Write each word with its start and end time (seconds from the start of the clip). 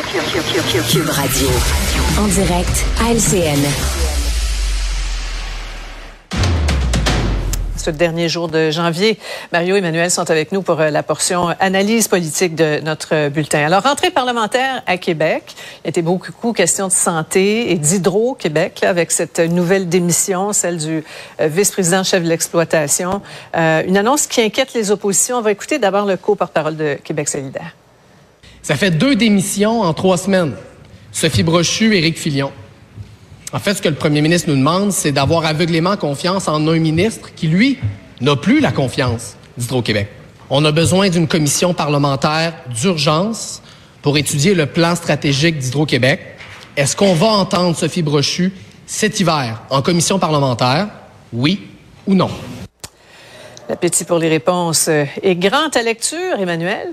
Cube 0.00 1.10
Radio. 1.10 1.48
En 2.20 2.28
direct 2.28 2.84
à 3.02 3.10
LCN. 3.12 3.58
Ce 7.76 7.90
dernier 7.90 8.28
jour 8.28 8.46
de 8.46 8.70
janvier, 8.70 9.18
Mario 9.52 9.74
et 9.74 9.78
Emmanuel 9.78 10.08
sont 10.12 10.30
avec 10.30 10.52
nous 10.52 10.62
pour 10.62 10.80
euh, 10.80 10.90
la 10.90 11.02
portion 11.02 11.48
analyse 11.58 12.06
politique 12.06 12.54
de 12.54 12.78
notre 12.84 13.28
bulletin. 13.28 13.66
Alors, 13.66 13.82
rentrée 13.82 14.12
parlementaire 14.12 14.84
à 14.86 14.98
Québec, 14.98 15.56
il 15.84 15.88
été 15.88 16.02
beaucoup 16.02 16.52
question 16.52 16.86
de 16.86 16.92
santé 16.92 17.72
et 17.72 17.74
d'Hydro-Québec 17.74 18.84
avec 18.84 19.10
cette 19.10 19.40
nouvelle 19.40 19.88
démission, 19.88 20.52
celle 20.52 20.78
du 20.78 21.02
euh, 21.40 21.48
vice-président 21.48 22.04
chef 22.04 22.22
de 22.22 22.28
l'exploitation. 22.28 23.20
Euh, 23.56 23.82
une 23.84 23.96
annonce 23.96 24.28
qui 24.28 24.42
inquiète 24.42 24.74
les 24.74 24.92
oppositions. 24.92 25.38
On 25.38 25.42
va 25.42 25.50
écouter 25.50 25.80
d'abord 25.80 26.06
le 26.06 26.16
co-porte-parole 26.16 26.76
de 26.76 26.94
Québec 27.02 27.28
solidaire. 27.28 27.74
Ça 28.68 28.76
fait 28.76 28.90
deux 28.90 29.16
démissions 29.16 29.80
en 29.80 29.94
trois 29.94 30.18
semaines. 30.18 30.52
Sophie 31.10 31.42
Brochu, 31.42 31.96
Éric 31.96 32.18
Filion. 32.18 32.52
En 33.54 33.58
fait, 33.60 33.72
ce 33.72 33.80
que 33.80 33.88
le 33.88 33.94
premier 33.94 34.20
ministre 34.20 34.50
nous 34.50 34.56
demande, 34.56 34.92
c'est 34.92 35.10
d'avoir 35.10 35.46
aveuglément 35.46 35.96
confiance 35.96 36.48
en 36.48 36.68
un 36.68 36.78
ministre 36.78 37.30
qui, 37.34 37.48
lui, 37.48 37.78
n'a 38.20 38.36
plus 38.36 38.60
la 38.60 38.70
confiance 38.70 39.36
d'Hydro-Québec. 39.56 40.08
On 40.50 40.66
a 40.66 40.70
besoin 40.70 41.08
d'une 41.08 41.26
commission 41.26 41.72
parlementaire 41.72 42.52
d'urgence 42.78 43.62
pour 44.02 44.18
étudier 44.18 44.52
le 44.52 44.66
plan 44.66 44.94
stratégique 44.94 45.58
d'Hydro-Québec. 45.58 46.20
Est-ce 46.76 46.94
qu'on 46.94 47.14
va 47.14 47.28
entendre 47.28 47.74
Sophie 47.74 48.02
Brochu 48.02 48.52
cet 48.84 49.18
hiver 49.18 49.62
en 49.70 49.80
commission 49.80 50.18
parlementaire? 50.18 50.88
Oui 51.32 51.68
ou 52.06 52.12
non? 52.12 52.28
L'appétit 53.70 54.04
pour 54.04 54.18
les 54.18 54.28
réponses 54.28 54.88
est 54.88 55.36
grand 55.36 55.74
à 55.74 55.82
lecture, 55.82 56.38
Emmanuel. 56.38 56.88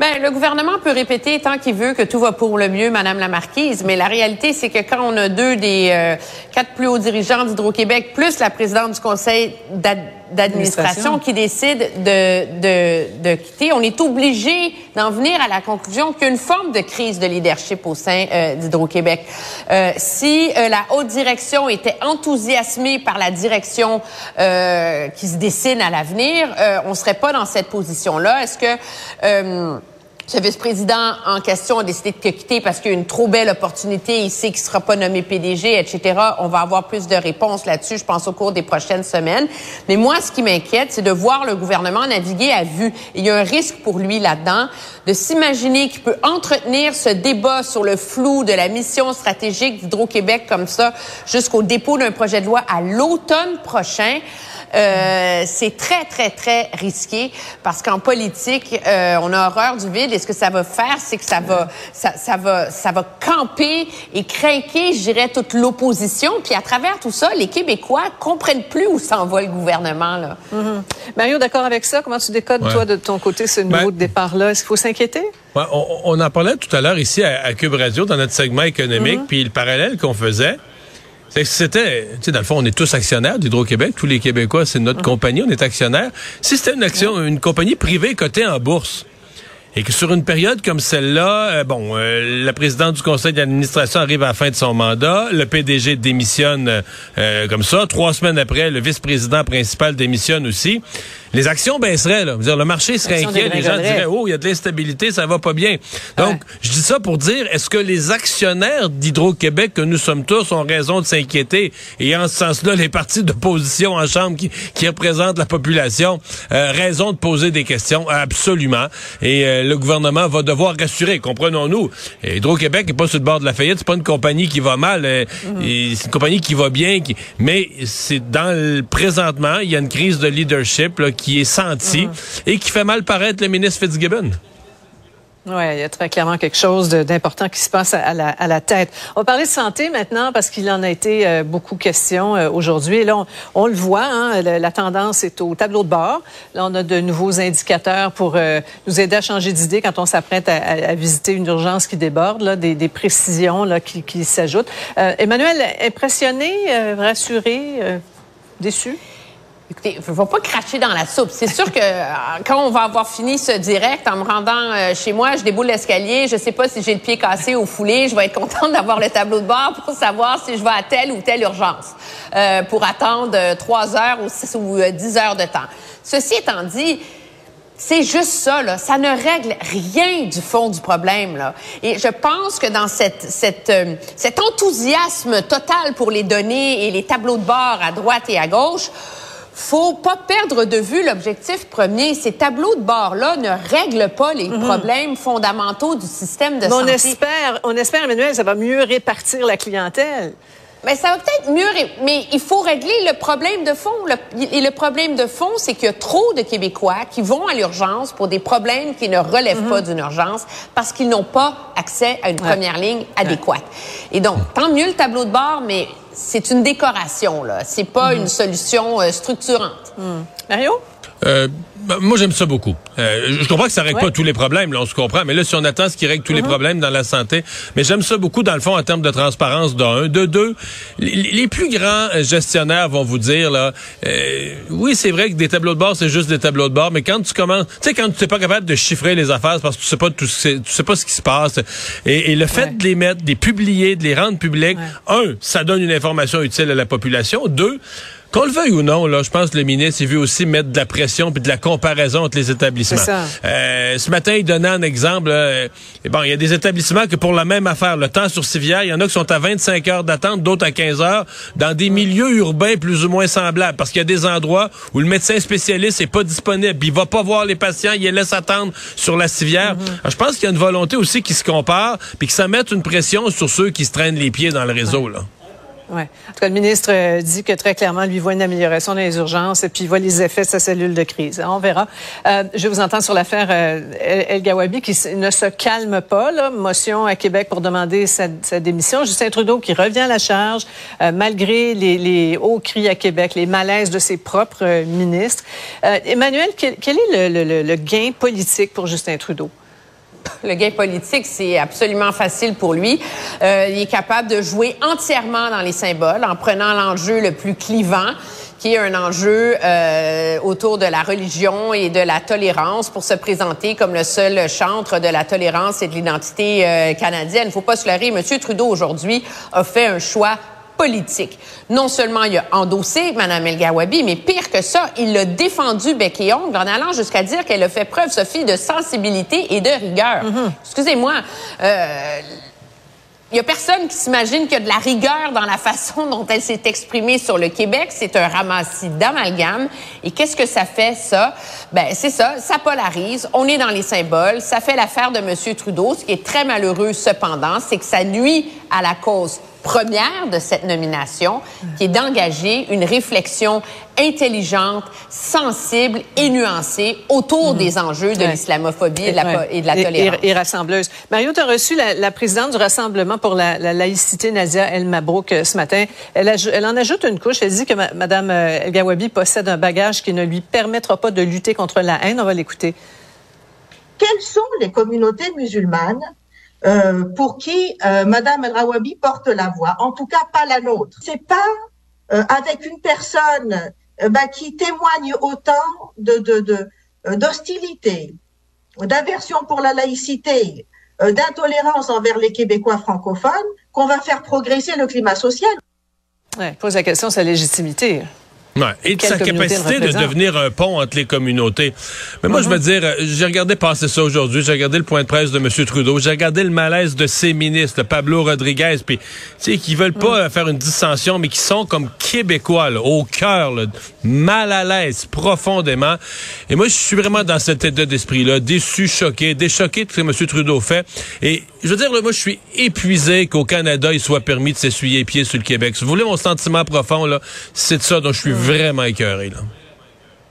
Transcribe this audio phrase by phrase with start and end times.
[0.00, 3.18] Ben, le gouvernement peut répéter tant qu'il veut que tout va pour le mieux, Madame
[3.18, 6.16] la Marquise, mais la réalité, c'est que quand on a deux des euh,
[6.52, 10.21] quatre plus hauts dirigeants d'Hydro-Québec, plus la présidente du conseil d'administration
[11.18, 16.22] qui décide de, de, de, quitter, on est obligé d'en venir à la conclusion qu'il
[16.22, 19.26] y a une forme de crise de leadership au sein euh, d'Hydro-Québec.
[19.70, 24.00] Euh, si euh, la haute direction était enthousiasmée par la direction
[25.16, 26.48] qui se dessine à l'avenir,
[26.86, 28.42] on serait pas dans cette position-là.
[28.42, 29.80] Est-ce que
[30.26, 33.48] ce vice-président en question a décidé de quitter parce qu'il y a une trop belle
[33.48, 36.18] opportunité, il sait qu'il ne sera pas nommé PDG, etc.
[36.38, 39.48] On va avoir plus de réponses là-dessus, je pense, au cours des prochaines semaines.
[39.88, 42.92] Mais moi, ce qui m'inquiète, c'est de voir le gouvernement naviguer à vue.
[43.14, 44.68] Il y a un risque pour lui là-dedans
[45.06, 50.46] de s'imaginer qu'il peut entretenir ce débat sur le flou de la mission stratégique d'Hydro-Québec
[50.48, 50.92] comme ça
[51.26, 54.20] jusqu'au dépôt d'un projet de loi à l'automne prochain.
[54.74, 57.30] Euh, c'est très, très, très risqué
[57.62, 60.96] parce qu'en politique, euh, on a horreur du vide et ce que ça va faire,
[60.98, 65.52] c'est que ça va, ça, ça, va, ça va camper et craquer, je dirais, toute
[65.52, 66.32] l'opposition.
[66.42, 70.16] Puis à travers tout ça, les Québécois comprennent plus où s'en va le gouvernement.
[70.16, 70.36] Là.
[70.54, 70.82] Mm-hmm.
[71.18, 72.00] Mario, d'accord avec ça?
[72.00, 74.52] Comment tu décodes, toi, de ton côté, ce nouveau ben, départ-là?
[74.52, 74.76] Est-ce qu'il faut
[75.54, 78.62] Ouais, on, on, en parlait tout à l'heure ici à, Cube Radio dans notre segment
[78.62, 79.26] économique, mm-hmm.
[79.26, 80.56] puis le parallèle qu'on faisait.
[81.44, 83.94] C'était, tu sais, dans le fond, on est tous actionnaires d'Hydro-Québec.
[83.96, 86.10] Tous les Québécois, c'est notre compagnie, on est actionnaire.
[86.42, 89.06] Si c'était une action, une compagnie privée cotée en bourse,
[89.74, 94.00] et que sur une période comme celle-là, euh, bon, euh, la présidente du conseil d'administration
[94.00, 96.82] arrive à la fin de son mandat, le PDG démissionne
[97.18, 100.82] euh, comme ça, trois semaines après, le vice-président principal démissionne aussi
[101.34, 102.24] les actions baisseraient.
[102.24, 102.36] Là.
[102.36, 105.26] Dire, le marché serait inquiet, les gens diraient oh il y a de l'instabilité, ça
[105.26, 105.76] va pas bien.
[106.16, 110.52] Donc je dis ça pour dire est-ce que les actionnaires d'Hydro-Québec que nous sommes tous
[110.52, 111.72] ont raison de s'inquiéter?
[112.00, 116.20] Et en ce sens-là les partis d'opposition en chambre qui, qui représentent la population
[116.52, 118.86] euh, raison de poser des questions absolument
[119.20, 121.90] et euh, le gouvernement va devoir rassurer comprenons-nous
[122.24, 124.76] Hydro-Québec est pas sur le bord de la faillite c'est pas une compagnie qui va
[124.76, 125.96] mal euh, mm-hmm.
[125.96, 127.16] c'est une compagnie qui va bien qui...
[127.38, 131.44] mais c'est dans le présentement il y a une crise de leadership là, qui est
[131.44, 132.42] senti ah.
[132.46, 134.30] et qui fait mal paraître le ministre Fitzgibbon.
[135.44, 138.90] Oui, il y a très clairement quelque chose d'important qui se passe à la, tête.
[139.16, 142.48] On va parler de santé maintenant parce qu'il en a été euh, beaucoup question euh,
[142.48, 143.02] aujourd'hui.
[143.02, 143.26] Là,
[143.56, 146.22] on, le voit, hein, la, tendance est au tableau de bord.
[146.54, 150.06] Là, on a de nouveaux indicateurs pour euh, nous aider à changer d'idée quand on
[150.06, 154.70] s'apprête à, visiter une urgence qui déborde, là, des, précisions là, qui s'ajoutent.
[154.96, 156.52] Emmanuel, impressionné,
[156.96, 157.80] rassuré,
[158.60, 158.96] déçu?
[159.72, 161.30] Écoutez, il ne faut pas cracher dans la soupe.
[161.32, 162.04] C'est sûr que euh,
[162.46, 165.64] quand on va avoir fini ce direct, en me rendant euh, chez moi, je déboule
[165.64, 168.38] l'escalier, je ne sais pas si j'ai le pied cassé ou foulé, je vais être
[168.38, 171.40] contente d'avoir le tableau de bord pour savoir si je vais à telle ou telle
[171.40, 171.86] urgence
[172.36, 175.64] euh, pour attendre trois heures ou, six, ou dix heures de temps.
[176.04, 177.00] Ceci étant dit,
[177.74, 178.76] c'est juste ça.
[178.76, 181.50] Ça ne règle rien du fond du problème.
[181.82, 187.44] Et je pense que dans cet enthousiasme total pour les données et les tableaux de
[187.44, 188.90] bord à droite et à gauche,
[189.54, 192.14] faut pas perdre de vue l'objectif premier.
[192.14, 194.60] Ces tableaux de bord-là ne règlent pas les mhm.
[194.60, 196.74] problèmes fondamentaux du système de santé.
[196.74, 200.34] On espère, on espère, Emmanuel, ça va mieux répartir la clientèle.
[200.84, 203.90] Mais ça va peut-être mieux, mais il faut régler le problème de fond.
[204.36, 207.54] et le problème de fond, c'est qu'il y a trop de Québécois qui vont à
[207.54, 209.86] l'urgence pour des problèmes qui ne relèvent pas mhm.
[209.86, 210.42] d'une urgence
[210.74, 213.62] parce qu'ils n'ont pas accès à une première ligne adéquate.
[214.10, 217.60] Et donc, tant mieux le tableau de bord, mais c'est une décoration, là.
[217.64, 218.22] C'est pas mhm.
[218.22, 219.94] une solution euh, structurante.
[219.96, 220.24] Mhm.
[220.50, 220.72] Mario?
[221.24, 221.48] Euh,
[221.86, 222.76] ben, moi, j'aime ça beaucoup.
[222.98, 225.24] Euh, je comprends que ça règle pas tous les problèmes, là, on se comprend.
[225.24, 226.46] Mais là, si on attend ce qui règle tous les uh-huh.
[226.46, 227.42] problèmes dans la santé,
[227.74, 229.74] mais j'aime ça beaucoup dans le fond en termes de transparence.
[229.74, 230.54] D'un, de deux,
[230.98, 233.72] les, plus grands gestionnaires vont vous dire là,
[234.06, 236.92] euh, oui, c'est vrai que des tableaux de bord, c'est juste des tableaux de bord,
[236.92, 239.60] mais quand tu commences, tu sais, quand tu n'es pas capable de chiffrer les affaires,
[239.60, 241.58] parce que tu sais pas tu sais, pas ce qui se passe,
[242.06, 244.78] et, le fait de les mettre, de les publier, de les rendre publics,
[245.08, 247.46] un, ça donne une information utile à la population.
[247.48, 247.80] Deux
[248.32, 250.70] qu'on le veuille ou non, là, je pense que le ministre il veut aussi mettre
[250.70, 252.96] de la pression puis de la comparaison entre les établissements.
[252.96, 253.26] Ça.
[253.44, 255.28] Euh, ce matin, il donnait un exemple.
[255.30, 255.68] Euh,
[256.08, 258.84] bon, il y a des établissements que pour la même affaire, le temps sur civière,
[258.84, 261.26] il y en a qui sont à 25 heures d'attente, d'autres à 15 heures,
[261.56, 265.00] dans des milieux urbains plus ou moins semblables, parce qu'il y a des endroits où
[265.00, 268.32] le médecin spécialiste est pas disponible, il va pas voir les patients, il les laisse
[268.32, 269.76] attendre sur la civière.
[269.76, 270.10] Mm-hmm.
[270.10, 272.70] je pense qu'il y a une volonté aussi qui se compare, puis que ça mette
[272.70, 275.08] une pression sur ceux qui se traînent les pieds dans le réseau.
[275.08, 275.20] Là.
[275.88, 276.08] Ouais.
[276.28, 279.00] En tout cas, le ministre euh, dit que très clairement, lui voit une amélioration dans
[279.00, 281.42] les urgences et puis il voit les effets de sa cellule de crise.
[281.46, 281.88] On verra.
[282.26, 286.50] Euh, je vous entends sur l'affaire euh, El Gawabi qui ne se calme pas.
[286.50, 288.28] Motion à Québec pour demander sa,
[288.60, 289.04] démission.
[289.04, 290.66] Justin Trudeau qui revient à la charge
[291.00, 295.44] malgré les, hauts cris à Québec, les malaises de ses propres ministres.
[295.82, 299.50] Emmanuel, quel, est le gain politique pour Justin Trudeau?
[300.44, 303.00] Le gain politique, c'est absolument facile pour lui.
[303.42, 307.54] Euh, il est capable de jouer entièrement dans les symboles en prenant l'enjeu le plus
[307.54, 308.12] clivant
[308.62, 313.14] qui est un enjeu euh, autour de la religion et de la tolérance pour se
[313.14, 317.46] présenter comme le seul chantre de la tolérance et de l'identité euh, canadienne.
[317.46, 318.08] Il faut pas se leurrer.
[318.16, 318.22] M.
[318.38, 320.38] Trudeau, aujourd'hui, a fait un choix
[320.76, 321.38] politique.
[321.70, 325.94] Non seulement il a endossé Mme El Gawabi, mais pire que ça, il l'a défendu
[325.94, 329.60] bec et ongle en allant jusqu'à dire qu'elle a fait preuve, Sophie, de sensibilité et
[329.60, 330.24] de rigueur.
[330.24, 330.50] Mm-hmm.
[330.64, 331.14] Excusez-moi.
[331.62, 332.20] Euh,
[333.32, 336.04] il y a personne qui s'imagine qu'il y a de la rigueur dans la façon
[336.04, 337.88] dont elle s'est exprimée sur le Québec.
[337.88, 339.68] C'est un ramassis d'amalgame.
[340.04, 341.34] Et qu'est-ce que ça fait, ça?
[341.72, 342.34] Ben, c'est ça.
[342.40, 343.26] Ça polarise.
[343.32, 344.42] On est dans les symboles.
[344.42, 345.34] Ça fait l'affaire de M.
[345.56, 345.94] Trudeau.
[345.98, 350.38] Ce qui est très malheureux, cependant, c'est que ça nuit à la cause première de
[350.38, 351.40] cette nomination,
[351.76, 353.62] qui est d'engager une réflexion
[353.98, 357.58] intelligente, sensible et nuancée autour mhm.
[357.58, 359.16] des enjeux de l'islamophobie et, de
[359.66, 360.18] la, tolérance.
[360.22, 360.90] Et, rassembleuse.
[361.10, 365.44] Mario, tu as reçu la, présidente du Rassemblement pour la, laïcité, Nadia El Mabrouk, euh,
[365.44, 365.84] ce matin.
[366.14, 367.42] Elle, elle, en ajoute une couche.
[367.42, 371.10] Elle dit que Mme euh, El Gawabi possède un bagage qui ne lui permettra pas
[371.10, 372.20] de lutter contre la haine.
[372.20, 372.74] On va l'écouter.
[373.98, 376.00] Quelles sont les communautés musulmanes
[376.64, 379.76] euh, pour qui euh, Madame El Rawabi porte la voix.
[379.78, 380.96] En tout cas, pas la nôtre.
[381.02, 381.34] C'est pas
[382.12, 383.72] euh, avec une personne
[384.08, 385.52] bah, qui témoigne autant
[385.98, 386.18] de
[387.16, 388.14] d'hostilité,
[388.78, 390.66] d'aversion pour la laïcité,
[391.00, 393.30] d'intolérance envers les Québécois francophones
[393.72, 395.50] qu'on va faire progresser le climat social.
[396.38, 398.04] Ouais, pose la question de sa légitimité.
[398.54, 401.72] Ouais, et de sa capacité de devenir un pont entre les communautés.
[402.22, 402.62] Mais moi, je veux mhm.
[402.62, 405.48] dire, euh, j'ai regardé passer ça aujourd'hui, j'ai regardé le point de presse de M.
[405.64, 409.04] Trudeau, j'ai regardé le malaise de ses ministres, Pablo Rodriguez, puis tu
[409.38, 410.30] sais, qui veulent pas mhm.
[410.30, 413.54] faire une dissension, mais qui sont comme québécois, au cœur,
[414.04, 415.96] mal à l'aise, profondément.
[416.50, 420.00] Et moi, je suis vraiment dans cet état d'esprit-là, déçu, choqué, déchoqué de ce que
[420.02, 420.26] M.
[420.26, 420.86] Trudeau fait.
[421.22, 424.98] Et je veux dire, moi, je suis épuisé qu'au Canada, il soit permis de s'essuyer
[424.98, 425.76] les pieds sur le Québec.
[425.76, 427.20] Si vous voulez mon sentiment profond, là,
[427.54, 429.38] c'est de ça dont je suis vraiment écœuré, là.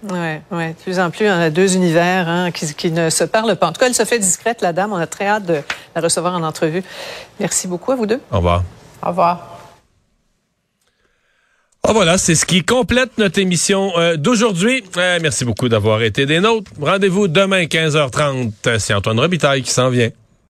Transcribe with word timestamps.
Oui, 0.03 0.39
oui. 0.51 0.69
De 0.69 0.73
plus 0.73 0.99
en 0.99 1.11
plus, 1.11 1.27
on 1.27 1.31
a 1.31 1.49
deux 1.49 1.75
univers 1.75 2.27
hein, 2.27 2.51
qui, 2.51 2.91
ne 2.91 3.09
se 3.09 3.23
parlent 3.23 3.55
pas. 3.55 3.67
En 3.67 3.71
tout 3.71 3.79
cas, 3.79 3.87
elle 3.87 3.93
se 3.93 4.05
fait 4.05 4.17
discrète, 4.17 4.61
la 4.61 4.73
dame. 4.73 4.93
On 4.93 4.97
a 4.97 5.07
très 5.07 5.27
hâte 5.27 5.45
de 5.45 5.61
la 5.95 6.01
recevoir 6.01 6.33
en 6.33 6.43
entrevue. 6.43 6.83
Merci 7.39 7.67
beaucoup 7.67 7.91
à 7.91 7.95
vous 7.95 8.07
deux. 8.07 8.19
Au 8.31 8.37
revoir. 8.37 8.63
Au 9.03 9.09
revoir. 9.09 9.59
Ah 11.83 11.93
voilà, 11.93 12.17
c'est 12.17 12.35
ce 12.35 12.45
qui 12.45 12.63
complète 12.63 13.17
notre 13.17 13.39
émission 13.39 13.91
euh, 13.97 14.15
d'aujourd'hui. 14.15 14.83
Euh, 14.97 15.19
merci 15.21 15.45
beaucoup 15.45 15.67
d'avoir 15.67 16.01
été 16.03 16.27
des 16.27 16.39
nôtres. 16.39 16.71
Rendez-vous 16.79 17.27
demain 17.27 17.63
15h30. 17.63 18.77
C'est 18.77 18.93
Antoine 18.93 19.19
Robitaille 19.19 19.63
qui 19.63 19.71
s'en 19.71 19.89
vient. 19.89 20.09